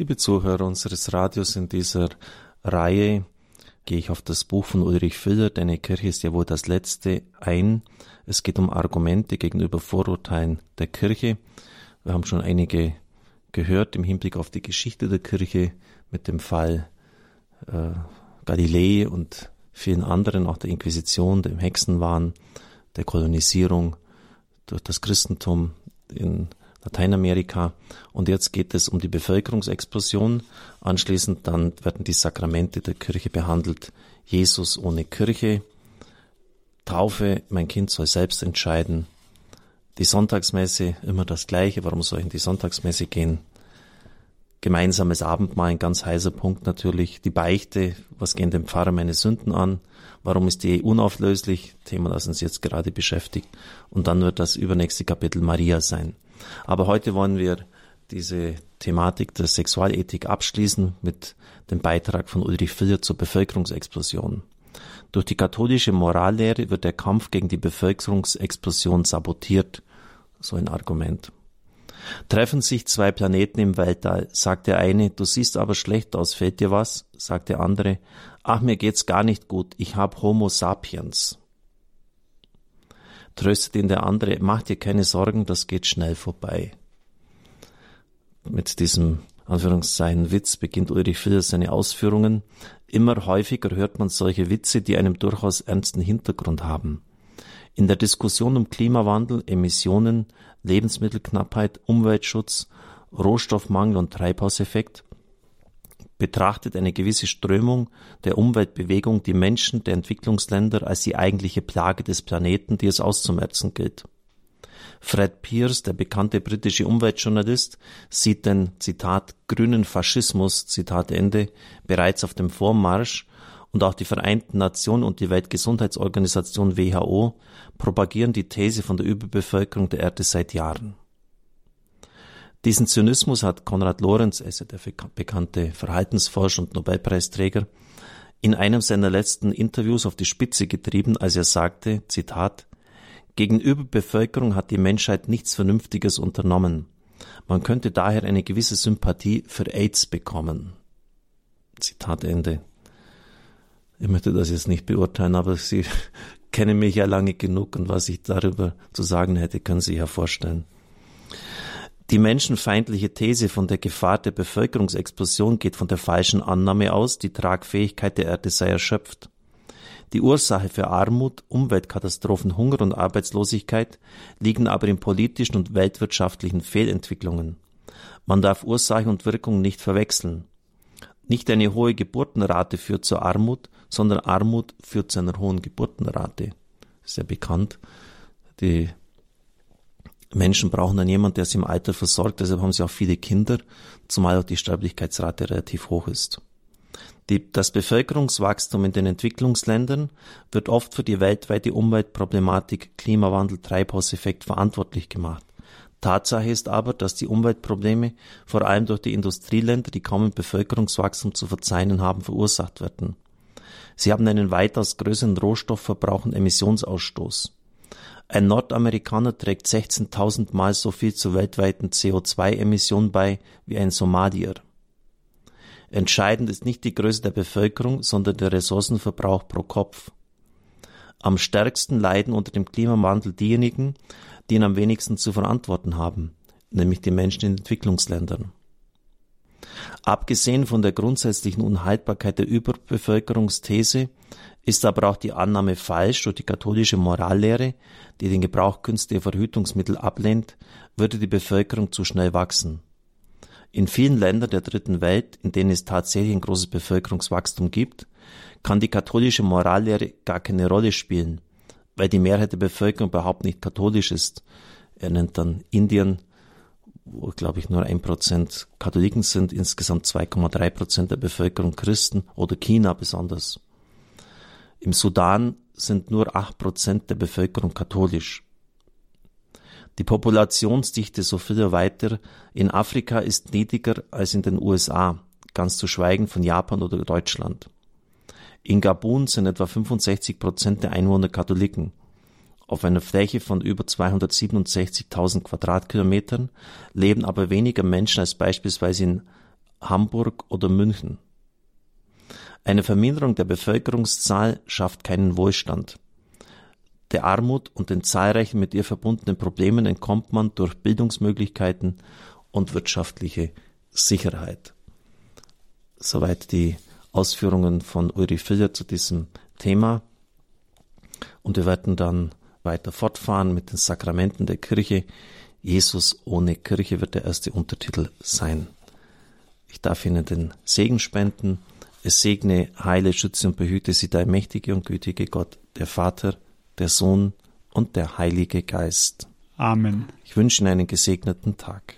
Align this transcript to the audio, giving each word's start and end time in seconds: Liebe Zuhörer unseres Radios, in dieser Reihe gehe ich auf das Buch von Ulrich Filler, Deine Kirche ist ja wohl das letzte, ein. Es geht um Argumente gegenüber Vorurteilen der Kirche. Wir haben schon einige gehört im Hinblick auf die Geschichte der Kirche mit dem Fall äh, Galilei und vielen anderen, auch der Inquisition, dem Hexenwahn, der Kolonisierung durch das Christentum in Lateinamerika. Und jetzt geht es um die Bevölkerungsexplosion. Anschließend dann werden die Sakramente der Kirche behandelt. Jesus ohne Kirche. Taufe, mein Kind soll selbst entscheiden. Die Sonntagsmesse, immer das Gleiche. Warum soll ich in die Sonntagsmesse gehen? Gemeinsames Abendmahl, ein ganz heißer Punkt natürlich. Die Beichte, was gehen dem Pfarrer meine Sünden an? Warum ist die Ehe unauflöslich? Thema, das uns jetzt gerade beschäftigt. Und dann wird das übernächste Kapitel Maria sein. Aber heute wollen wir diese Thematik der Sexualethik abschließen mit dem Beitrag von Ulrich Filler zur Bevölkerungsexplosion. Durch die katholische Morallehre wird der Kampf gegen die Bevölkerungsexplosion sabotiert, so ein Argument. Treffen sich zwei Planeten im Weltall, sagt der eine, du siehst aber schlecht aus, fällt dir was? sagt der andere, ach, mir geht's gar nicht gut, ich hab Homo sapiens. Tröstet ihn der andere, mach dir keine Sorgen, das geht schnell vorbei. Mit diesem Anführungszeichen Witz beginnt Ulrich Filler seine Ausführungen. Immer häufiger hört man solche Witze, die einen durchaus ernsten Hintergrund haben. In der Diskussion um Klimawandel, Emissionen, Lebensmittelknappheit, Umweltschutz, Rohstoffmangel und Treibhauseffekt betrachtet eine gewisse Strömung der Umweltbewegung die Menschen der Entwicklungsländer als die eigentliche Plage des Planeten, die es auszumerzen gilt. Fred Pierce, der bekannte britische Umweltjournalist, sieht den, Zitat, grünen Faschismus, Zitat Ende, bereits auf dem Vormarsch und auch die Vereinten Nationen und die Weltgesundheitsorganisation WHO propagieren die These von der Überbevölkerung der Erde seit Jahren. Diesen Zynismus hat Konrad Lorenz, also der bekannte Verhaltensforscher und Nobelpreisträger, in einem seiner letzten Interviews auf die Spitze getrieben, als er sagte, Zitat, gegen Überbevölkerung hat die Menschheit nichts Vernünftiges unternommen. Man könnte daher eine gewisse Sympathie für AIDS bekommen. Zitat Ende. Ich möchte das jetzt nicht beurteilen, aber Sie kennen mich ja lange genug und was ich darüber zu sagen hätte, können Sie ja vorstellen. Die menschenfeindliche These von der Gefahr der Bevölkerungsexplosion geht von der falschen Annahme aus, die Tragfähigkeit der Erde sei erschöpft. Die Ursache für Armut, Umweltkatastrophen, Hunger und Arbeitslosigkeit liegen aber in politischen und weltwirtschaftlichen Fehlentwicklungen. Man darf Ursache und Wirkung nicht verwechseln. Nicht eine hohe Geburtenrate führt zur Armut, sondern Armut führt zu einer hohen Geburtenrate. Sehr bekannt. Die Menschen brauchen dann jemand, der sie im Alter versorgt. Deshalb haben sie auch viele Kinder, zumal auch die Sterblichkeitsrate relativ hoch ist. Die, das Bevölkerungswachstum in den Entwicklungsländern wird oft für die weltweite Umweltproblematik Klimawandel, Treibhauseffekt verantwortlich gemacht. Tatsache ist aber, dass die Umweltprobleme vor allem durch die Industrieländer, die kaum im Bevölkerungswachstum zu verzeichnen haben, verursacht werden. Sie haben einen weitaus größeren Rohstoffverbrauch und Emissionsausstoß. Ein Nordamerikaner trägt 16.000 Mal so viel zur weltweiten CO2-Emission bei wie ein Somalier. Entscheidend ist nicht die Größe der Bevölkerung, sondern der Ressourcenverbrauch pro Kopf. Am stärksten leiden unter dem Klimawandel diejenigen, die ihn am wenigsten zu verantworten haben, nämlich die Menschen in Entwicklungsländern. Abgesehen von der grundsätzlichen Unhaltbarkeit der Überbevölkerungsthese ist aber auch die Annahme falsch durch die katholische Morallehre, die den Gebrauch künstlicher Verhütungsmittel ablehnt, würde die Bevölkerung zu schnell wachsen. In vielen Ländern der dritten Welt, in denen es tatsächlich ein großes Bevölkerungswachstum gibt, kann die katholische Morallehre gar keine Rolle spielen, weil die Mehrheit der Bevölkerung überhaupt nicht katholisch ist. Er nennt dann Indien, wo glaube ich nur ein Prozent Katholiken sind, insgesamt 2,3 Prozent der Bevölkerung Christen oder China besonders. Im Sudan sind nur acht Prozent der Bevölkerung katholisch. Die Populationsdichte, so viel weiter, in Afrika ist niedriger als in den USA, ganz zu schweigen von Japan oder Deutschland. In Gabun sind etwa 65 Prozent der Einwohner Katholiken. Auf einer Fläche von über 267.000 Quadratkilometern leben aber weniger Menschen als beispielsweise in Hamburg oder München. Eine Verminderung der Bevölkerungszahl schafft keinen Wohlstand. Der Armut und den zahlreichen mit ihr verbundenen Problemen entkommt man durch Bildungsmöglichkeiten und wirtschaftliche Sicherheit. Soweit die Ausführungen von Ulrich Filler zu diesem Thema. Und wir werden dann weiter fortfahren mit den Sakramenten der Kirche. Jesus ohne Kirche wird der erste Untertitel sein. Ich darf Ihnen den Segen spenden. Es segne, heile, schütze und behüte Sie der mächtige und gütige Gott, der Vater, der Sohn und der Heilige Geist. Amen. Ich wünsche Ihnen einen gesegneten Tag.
Liebe 0.00 0.16
Zuhörer 0.16 0.64
unseres 0.64 1.12
Radios, 1.12 1.56
in 1.56 1.68
dieser 1.68 2.10
Reihe 2.62 3.24
gehe 3.84 3.98
ich 3.98 4.10
auf 4.10 4.22
das 4.22 4.44
Buch 4.44 4.64
von 4.64 4.82
Ulrich 4.82 5.18
Filler, 5.18 5.50
Deine 5.50 5.76
Kirche 5.76 6.06
ist 6.06 6.22
ja 6.22 6.32
wohl 6.32 6.44
das 6.44 6.68
letzte, 6.68 7.22
ein. 7.40 7.82
Es 8.24 8.44
geht 8.44 8.60
um 8.60 8.70
Argumente 8.70 9.38
gegenüber 9.38 9.80
Vorurteilen 9.80 10.60
der 10.78 10.86
Kirche. 10.86 11.36
Wir 12.04 12.12
haben 12.12 12.22
schon 12.22 12.40
einige 12.40 12.94
gehört 13.50 13.96
im 13.96 14.04
Hinblick 14.04 14.36
auf 14.36 14.50
die 14.50 14.62
Geschichte 14.62 15.08
der 15.08 15.18
Kirche 15.18 15.72
mit 16.12 16.28
dem 16.28 16.38
Fall 16.38 16.88
äh, 17.66 17.90
Galilei 18.44 19.08
und 19.08 19.50
vielen 19.72 20.04
anderen, 20.04 20.46
auch 20.46 20.58
der 20.58 20.70
Inquisition, 20.70 21.42
dem 21.42 21.58
Hexenwahn, 21.58 22.34
der 22.94 23.02
Kolonisierung 23.02 23.96
durch 24.66 24.82
das 24.82 25.00
Christentum 25.00 25.72
in 26.14 26.46
Lateinamerika. 26.88 27.74
Und 28.12 28.28
jetzt 28.28 28.52
geht 28.52 28.74
es 28.74 28.88
um 28.88 28.98
die 28.98 29.08
Bevölkerungsexplosion. 29.08 30.42
Anschließend 30.80 31.46
dann 31.46 31.72
werden 31.82 32.04
die 32.04 32.14
Sakramente 32.14 32.80
der 32.80 32.94
Kirche 32.94 33.28
behandelt. 33.28 33.92
Jesus 34.26 34.78
ohne 34.78 35.04
Kirche. 35.04 35.62
Taufe, 36.86 37.42
mein 37.50 37.68
Kind 37.68 37.90
soll 37.90 38.06
selbst 38.06 38.42
entscheiden. 38.42 39.06
Die 39.98 40.04
Sonntagsmesse, 40.04 40.96
immer 41.02 41.26
das 41.26 41.46
Gleiche. 41.46 41.84
Warum 41.84 42.02
soll 42.02 42.20
ich 42.20 42.24
in 42.24 42.30
die 42.30 42.38
Sonntagsmesse 42.38 43.06
gehen? 43.06 43.38
Gemeinsames 44.62 45.22
Abendmahl, 45.22 45.70
ein 45.70 45.78
ganz 45.78 46.06
heißer 46.06 46.30
Punkt 46.30 46.66
natürlich. 46.66 47.20
Die 47.20 47.30
Beichte, 47.30 47.94
was 48.18 48.34
gehen 48.34 48.50
dem 48.50 48.66
Pfarrer 48.66 48.92
meine 48.92 49.14
Sünden 49.14 49.52
an? 49.52 49.80
Warum 50.22 50.48
ist 50.48 50.62
die 50.62 50.70
Ehe 50.70 50.82
unauflöslich? 50.82 51.74
Thema, 51.84 52.10
das 52.10 52.26
uns 52.26 52.40
jetzt 52.40 52.62
gerade 52.62 52.90
beschäftigt. 52.90 53.48
Und 53.90 54.06
dann 54.06 54.20
wird 54.22 54.38
das 54.38 54.56
übernächste 54.56 55.04
Kapitel 55.04 55.42
Maria 55.42 55.80
sein. 55.80 56.16
Aber 56.66 56.86
heute 56.86 57.14
wollen 57.14 57.38
wir 57.38 57.58
diese 58.10 58.54
Thematik 58.78 59.34
der 59.34 59.46
Sexualethik 59.46 60.26
abschließen 60.26 60.94
mit 61.02 61.34
dem 61.70 61.80
Beitrag 61.80 62.28
von 62.28 62.42
Ulrich 62.42 62.72
Filler 62.72 63.02
zur 63.02 63.16
Bevölkerungsexplosion. 63.16 64.42
Durch 65.12 65.24
die 65.24 65.36
katholische 65.36 65.92
Morallehre 65.92 66.70
wird 66.70 66.84
der 66.84 66.92
Kampf 66.92 67.30
gegen 67.30 67.48
die 67.48 67.56
Bevölkerungsexplosion 67.56 69.04
sabotiert, 69.04 69.82
so 70.40 70.56
ein 70.56 70.68
Argument. 70.68 71.32
Treffen 72.28 72.60
sich 72.60 72.86
zwei 72.86 73.10
Planeten 73.12 73.60
im 73.60 73.76
Weltall, 73.76 74.28
sagt 74.32 74.66
der 74.66 74.78
eine, 74.78 75.10
du 75.10 75.24
siehst 75.24 75.56
aber 75.56 75.74
schlecht 75.74 76.14
aus, 76.14 76.34
fällt 76.34 76.60
dir 76.60 76.70
was? 76.70 77.06
sagt 77.16 77.48
der 77.48 77.60
andere, 77.60 77.98
ach, 78.42 78.60
mir 78.60 78.76
geht's 78.76 79.06
gar 79.06 79.24
nicht 79.24 79.48
gut, 79.48 79.74
ich 79.78 79.96
hab 79.96 80.22
Homo 80.22 80.48
sapiens. 80.48 81.37
Tröstet 83.38 83.76
ihn 83.76 83.86
der 83.86 84.02
andere, 84.02 84.36
mach 84.40 84.62
dir 84.62 84.74
keine 84.74 85.04
Sorgen, 85.04 85.46
das 85.46 85.68
geht 85.68 85.86
schnell 85.86 86.16
vorbei. 86.16 86.72
Mit 88.42 88.80
diesem 88.80 89.20
Anführungszeichen 89.46 90.32
Witz 90.32 90.56
beginnt 90.56 90.90
Ulrich 90.90 91.18
Filler 91.18 91.40
seine 91.40 91.70
Ausführungen. 91.70 92.42
Immer 92.88 93.26
häufiger 93.26 93.76
hört 93.76 94.00
man 94.00 94.08
solche 94.08 94.50
Witze, 94.50 94.82
die 94.82 94.96
einen 94.96 95.20
durchaus 95.20 95.60
ernsten 95.60 96.00
Hintergrund 96.00 96.64
haben. 96.64 97.02
In 97.76 97.86
der 97.86 97.94
Diskussion 97.94 98.56
um 98.56 98.70
Klimawandel, 98.70 99.44
Emissionen, 99.46 100.26
Lebensmittelknappheit, 100.64 101.78
Umweltschutz, 101.86 102.66
Rohstoffmangel 103.16 103.98
und 103.98 104.12
Treibhauseffekt 104.12 105.04
betrachtet 106.18 106.76
eine 106.76 106.92
gewisse 106.92 107.26
Strömung 107.26 107.90
der 108.24 108.36
Umweltbewegung 108.36 109.22
die 109.22 109.34
Menschen 109.34 109.84
der 109.84 109.94
Entwicklungsländer 109.94 110.86
als 110.86 111.02
die 111.02 111.16
eigentliche 111.16 111.62
Plage 111.62 112.02
des 112.02 112.22
Planeten, 112.22 112.76
die 112.76 112.86
es 112.86 113.00
auszumerzen 113.00 113.72
gilt. 113.72 114.04
Fred 115.00 115.42
Pierce, 115.42 115.82
der 115.82 115.92
bekannte 115.92 116.40
britische 116.40 116.86
Umweltjournalist, 116.86 117.78
sieht 118.10 118.46
den, 118.46 118.72
Zitat, 118.80 119.34
grünen 119.46 119.84
Faschismus, 119.84 120.66
Zitat 120.66 121.12
Ende, 121.12 121.50
bereits 121.86 122.24
auf 122.24 122.34
dem 122.34 122.50
Vormarsch 122.50 123.26
und 123.70 123.84
auch 123.84 123.94
die 123.94 124.04
Vereinten 124.04 124.58
Nationen 124.58 125.04
und 125.04 125.20
die 125.20 125.30
Weltgesundheitsorganisation 125.30 126.76
WHO 126.76 127.38
propagieren 127.76 128.32
die 128.32 128.48
These 128.48 128.82
von 128.82 128.96
der 128.96 129.06
Überbevölkerung 129.06 129.88
der 129.88 130.00
Erde 130.00 130.24
seit 130.24 130.52
Jahren. 130.52 130.94
Diesen 132.64 132.86
Zynismus 132.86 133.42
hat 133.42 133.64
Konrad 133.64 134.00
Lorenz, 134.00 134.42
also 134.42 134.64
der 134.64 134.80
bekannte 135.14 135.70
Verhaltensforscher 135.70 136.62
und 136.62 136.74
Nobelpreisträger, 136.74 137.66
in 138.40 138.54
einem 138.54 138.80
seiner 138.80 139.10
letzten 139.10 139.52
Interviews 139.52 140.06
auf 140.06 140.16
die 140.16 140.24
Spitze 140.24 140.66
getrieben, 140.66 141.16
als 141.16 141.36
er 141.36 141.44
sagte, 141.44 142.02
Zitat, 142.08 142.66
gegen 143.36 143.60
Überbevölkerung 143.60 144.54
hat 144.54 144.70
die 144.70 144.78
Menschheit 144.78 145.28
nichts 145.28 145.54
Vernünftiges 145.54 146.18
unternommen. 146.18 146.86
Man 147.46 147.62
könnte 147.62 147.90
daher 147.90 148.24
eine 148.24 148.42
gewisse 148.42 148.76
Sympathie 148.76 149.44
für 149.46 149.72
AIDS 149.72 150.06
bekommen. 150.06 150.72
Zitat 151.78 152.24
Ende. 152.24 152.60
Ich 154.00 154.08
möchte 154.08 154.32
das 154.32 154.50
jetzt 154.50 154.68
nicht 154.68 154.86
beurteilen, 154.86 155.36
aber 155.36 155.56
Sie 155.56 155.84
kennen 156.50 156.78
mich 156.78 156.96
ja 156.96 157.04
lange 157.04 157.34
genug 157.34 157.76
und 157.76 157.88
was 157.88 158.08
ich 158.08 158.22
darüber 158.22 158.74
zu 158.92 159.02
sagen 159.02 159.36
hätte, 159.36 159.60
können 159.60 159.80
Sie 159.80 159.94
ja 159.94 160.06
vorstellen. 160.06 160.64
Die 162.10 162.18
menschenfeindliche 162.18 163.12
These 163.12 163.50
von 163.50 163.66
der 163.66 163.76
Gefahr 163.76 164.16
der 164.16 164.30
Bevölkerungsexplosion 164.30 165.58
geht 165.58 165.76
von 165.76 165.88
der 165.88 165.98
falschen 165.98 166.42
Annahme 166.42 166.94
aus, 166.94 167.18
die 167.18 167.34
Tragfähigkeit 167.34 168.16
der 168.16 168.24
Erde 168.26 168.48
sei 168.48 168.68
erschöpft. 168.68 169.28
Die 170.14 170.22
Ursache 170.22 170.70
für 170.70 170.86
Armut, 170.86 171.44
Umweltkatastrophen, 171.48 172.56
Hunger 172.56 172.80
und 172.80 172.94
Arbeitslosigkeit 172.94 173.98
liegen 174.40 174.66
aber 174.68 174.88
in 174.88 174.98
politischen 174.98 175.56
und 175.56 175.74
weltwirtschaftlichen 175.74 176.62
Fehlentwicklungen. 176.62 177.56
Man 178.24 178.40
darf 178.40 178.64
Ursache 178.64 179.10
und 179.10 179.26
Wirkung 179.26 179.60
nicht 179.60 179.82
verwechseln. 179.82 180.44
Nicht 181.26 181.50
eine 181.50 181.74
hohe 181.74 181.94
Geburtenrate 181.94 182.78
führt 182.78 183.04
zur 183.04 183.20
Armut, 183.20 183.68
sondern 183.90 184.20
Armut 184.20 184.74
führt 184.82 185.12
zu 185.12 185.18
einer 185.18 185.38
hohen 185.38 185.60
Geburtenrate. 185.60 186.52
Sehr 187.04 187.24
bekannt. 187.24 187.78
Die 188.60 188.88
Menschen 190.34 190.70
brauchen 190.70 190.96
dann 190.96 191.08
jemand, 191.08 191.36
der 191.36 191.44
sie 191.44 191.58
im 191.58 191.64
Alter 191.64 191.94
versorgt. 191.94 192.40
Deshalb 192.40 192.60
haben 192.60 192.72
sie 192.72 192.84
auch 192.84 192.90
viele 192.90 193.16
Kinder, 193.16 193.58
zumal 194.08 194.38
auch 194.38 194.44
die 194.44 194.56
Sterblichkeitsrate 194.56 195.50
relativ 195.50 195.90
hoch 195.90 196.08
ist. 196.08 196.40
Die, 197.30 197.52
das 197.52 197.70
Bevölkerungswachstum 197.72 198.86
in 198.86 198.92
den 198.92 199.06
Entwicklungsländern 199.06 200.10
wird 200.50 200.68
oft 200.68 200.94
für 200.94 201.04
die 201.04 201.20
weltweite 201.20 201.74
Umweltproblematik 201.74 202.96
Klimawandel, 202.96 203.58
Treibhauseffekt 203.58 204.44
verantwortlich 204.44 205.08
gemacht. 205.08 205.44
Tatsache 206.00 206.48
ist 206.48 206.68
aber, 206.68 206.94
dass 206.94 207.16
die 207.16 207.26
Umweltprobleme 207.26 208.14
vor 208.46 208.62
allem 208.62 208.86
durch 208.86 209.00
die 209.00 209.12
Industrieländer, 209.12 209.90
die 209.90 210.00
kaum 210.00 210.26
im 210.26 210.30
Bevölkerungswachstum 210.30 211.34
zu 211.34 211.46
verzeichnen 211.46 212.00
haben, 212.00 212.22
verursacht 212.22 212.80
werden. 212.80 213.16
Sie 213.96 214.12
haben 214.12 214.26
einen 214.28 214.50
weitaus 214.50 214.96
größeren 214.96 215.36
Rohstoffverbrauch 215.36 216.24
und 216.24 216.34
Emissionsausstoß. 216.34 217.57
Ein 218.30 218.46
Nordamerikaner 218.46 219.38
trägt 219.38 219.66
16.000 219.66 220.48
Mal 220.54 220.74
so 220.74 220.90
viel 220.90 221.14
zur 221.14 221.32
weltweiten 221.32 221.88
CO2-Emission 221.88 223.10
bei 223.10 223.38
wie 223.64 223.78
ein 223.78 223.90
Somalier. 223.90 224.54
Entscheidend 225.90 226.50
ist 226.50 226.66
nicht 226.66 226.84
die 226.84 226.94
Größe 226.94 227.22
der 227.22 227.30
Bevölkerung, 227.30 228.02
sondern 228.02 228.36
der 228.36 228.52
Ressourcenverbrauch 228.52 229.48
pro 229.48 229.62
Kopf. 229.62 230.10
Am 231.20 231.38
stärksten 231.38 231.98
leiden 231.98 232.34
unter 232.34 232.52
dem 232.52 232.66
Klimawandel 232.66 233.32
diejenigen, 233.32 233.94
die 234.50 234.56
ihn 234.56 234.62
am 234.62 234.76
wenigsten 234.76 235.16
zu 235.16 235.32
verantworten 235.32 235.96
haben, 235.96 236.34
nämlich 236.70 237.00
die 237.00 237.10
Menschen 237.10 237.46
in 237.46 237.56
Entwicklungsländern. 237.56 238.52
Abgesehen 240.02 240.66
von 240.66 240.82
der 240.82 240.92
grundsätzlichen 240.92 241.62
Unhaltbarkeit 241.62 242.38
der 242.38 242.48
Überbevölkerungsthese 242.48 244.08
ist 244.64 244.84
aber 244.84 245.08
auch 245.08 245.16
die 245.16 245.32
Annahme 245.32 245.76
falsch 245.76 246.22
durch 246.22 246.36
die 246.36 246.42
katholische 246.42 246.96
Morallehre, 246.96 247.74
die 248.20 248.28
den 248.28 248.40
Gebrauch 248.40 248.82
künstlicher 248.82 249.22
Verhütungsmittel 249.22 249.96
ablehnt, 249.96 250.56
würde 250.96 251.18
die 251.18 251.26
Bevölkerung 251.26 251.92
zu 251.92 252.04
schnell 252.04 252.34
wachsen. 252.34 252.80
In 253.70 253.86
vielen 253.86 254.18
Ländern 254.18 254.50
der 254.50 254.60
dritten 254.60 255.00
Welt, 255.00 255.38
in 255.42 255.52
denen 255.52 255.70
es 255.70 255.84
tatsächlich 255.84 256.32
ein 256.32 256.40
großes 256.40 256.68
Bevölkerungswachstum 256.68 257.70
gibt, 257.70 258.06
kann 258.62 258.80
die 258.80 258.88
katholische 258.88 259.42
Morallehre 259.42 260.12
gar 260.24 260.40
keine 260.40 260.68
Rolle 260.68 260.92
spielen, 260.92 261.40
weil 261.96 262.08
die 262.08 262.18
Mehrheit 262.18 262.52
der 262.52 262.58
Bevölkerung 262.58 263.10
überhaupt 263.10 263.44
nicht 263.44 263.62
katholisch 263.62 264.10
ist. 264.10 264.42
Er 264.96 265.10
nennt 265.10 265.38
dann 265.38 265.64
Indien, 265.70 266.18
wo 267.12 267.28
glaube 267.28 267.58
ich 267.58 267.70
nur 267.70 267.82
ein 267.82 268.00
Prozent 268.00 268.68
Katholiken 268.78 269.22
sind, 269.22 269.52
insgesamt 269.52 270.06
2,3 270.06 270.70
Prozent 270.70 271.10
der 271.10 271.16
Bevölkerung 271.16 271.74
Christen 271.76 272.24
oder 272.34 272.56
China 272.56 272.94
besonders. 272.94 273.60
Im 274.80 274.92
Sudan 274.92 275.56
sind 275.74 276.10
nur 276.10 276.36
acht 276.36 276.58
Prozent 276.58 277.10
der 277.10 277.14
Bevölkerung 277.14 277.74
katholisch. 277.74 278.44
Die 279.98 280.04
Populationsdichte, 280.04 281.24
so 281.24 281.38
viel 281.38 281.72
weiter, 281.72 282.20
in 282.54 282.70
Afrika 282.70 283.18
ist 283.18 283.52
niedriger 283.52 284.04
als 284.12 284.34
in 284.34 284.42
den 284.42 284.62
USA, 284.62 285.18
ganz 285.54 285.76
zu 285.76 285.88
schweigen 285.88 286.28
von 286.28 286.44
Japan 286.44 286.82
oder 286.82 286.98
Deutschland. 286.98 287.68
In 288.62 288.80
Gabun 288.80 289.26
sind 289.26 289.46
etwa 289.46 289.66
65 289.66 290.38
Prozent 290.38 290.82
der 290.84 290.92
Einwohner 290.92 291.28
Katholiken. 291.28 291.92
Auf 292.68 292.84
einer 292.84 293.00
Fläche 293.00 293.40
von 293.40 293.62
über 293.62 293.84
267.000 293.84 295.40
Quadratkilometern 295.42 296.50
leben 296.92 297.24
aber 297.24 297.48
weniger 297.48 297.82
Menschen 297.82 298.20
als 298.20 298.34
beispielsweise 298.34 299.04
in 299.04 299.22
Hamburg 299.80 300.44
oder 300.48 300.68
München. 300.68 301.16
Eine 302.64 302.82
Verminderung 302.82 303.34
der 303.34 303.44
Bevölkerungszahl 303.44 304.60
schafft 304.66 305.02
keinen 305.02 305.38
Wohlstand. 305.38 305.98
Der 307.10 307.24
Armut 307.24 307.70
und 307.72 307.88
den 307.88 308.02
zahlreichen 308.02 308.60
mit 308.60 308.74
ihr 308.74 308.84
verbundenen 308.84 309.38
Problemen 309.38 309.86
entkommt 309.86 310.34
man 310.34 310.54
durch 310.54 310.74
Bildungsmöglichkeiten 310.74 311.96
und 312.50 312.74
wirtschaftliche 312.74 313.50
Sicherheit. 313.90 314.74
Soweit 315.96 316.52
die 316.52 316.76
Ausführungen 317.12 317.80
von 317.80 318.10
Ulrich 318.10 318.42
Filler 318.42 318.74
zu 318.74 318.84
diesem 318.84 319.28
Thema. 319.58 320.02
Und 321.42 321.56
wir 321.56 321.64
werden 321.64 321.96
dann 321.96 322.32
weiter 322.68 322.92
fortfahren 322.92 323.54
mit 323.54 323.70
den 323.70 323.78
Sakramenten 323.78 324.46
der 324.46 324.58
Kirche. 324.58 325.04
Jesus 325.62 326.20
ohne 326.24 326.54
Kirche 326.54 327.00
wird 327.00 327.14
der 327.14 327.24
erste 327.24 327.50
Untertitel 327.50 328.10
sein. 328.20 328.68
Ich 329.68 329.80
darf 329.80 330.04
Ihnen 330.06 330.24
den 330.24 330.54
Segen 330.64 330.98
spenden. 330.98 331.58
Es 332.02 332.20
segne, 332.22 332.68
heile, 332.78 333.12
schütze 333.12 333.48
und 333.48 333.56
behüte 333.56 333.92
Sie 333.92 334.08
der 334.08 334.26
mächtige 334.26 334.74
und 334.74 334.86
gütige 334.86 335.26
Gott, 335.26 335.58
der 335.76 335.86
Vater, 335.86 336.36
der 336.78 336.88
Sohn 336.88 337.32
und 337.72 337.96
der 337.96 338.18
Heilige 338.18 338.62
Geist. 338.62 339.26
Amen. 339.56 340.04
Ich 340.24 340.36
wünsche 340.36 340.62
Ihnen 340.62 340.72
einen 340.72 340.86
gesegneten 340.86 341.56
Tag. 341.56 341.96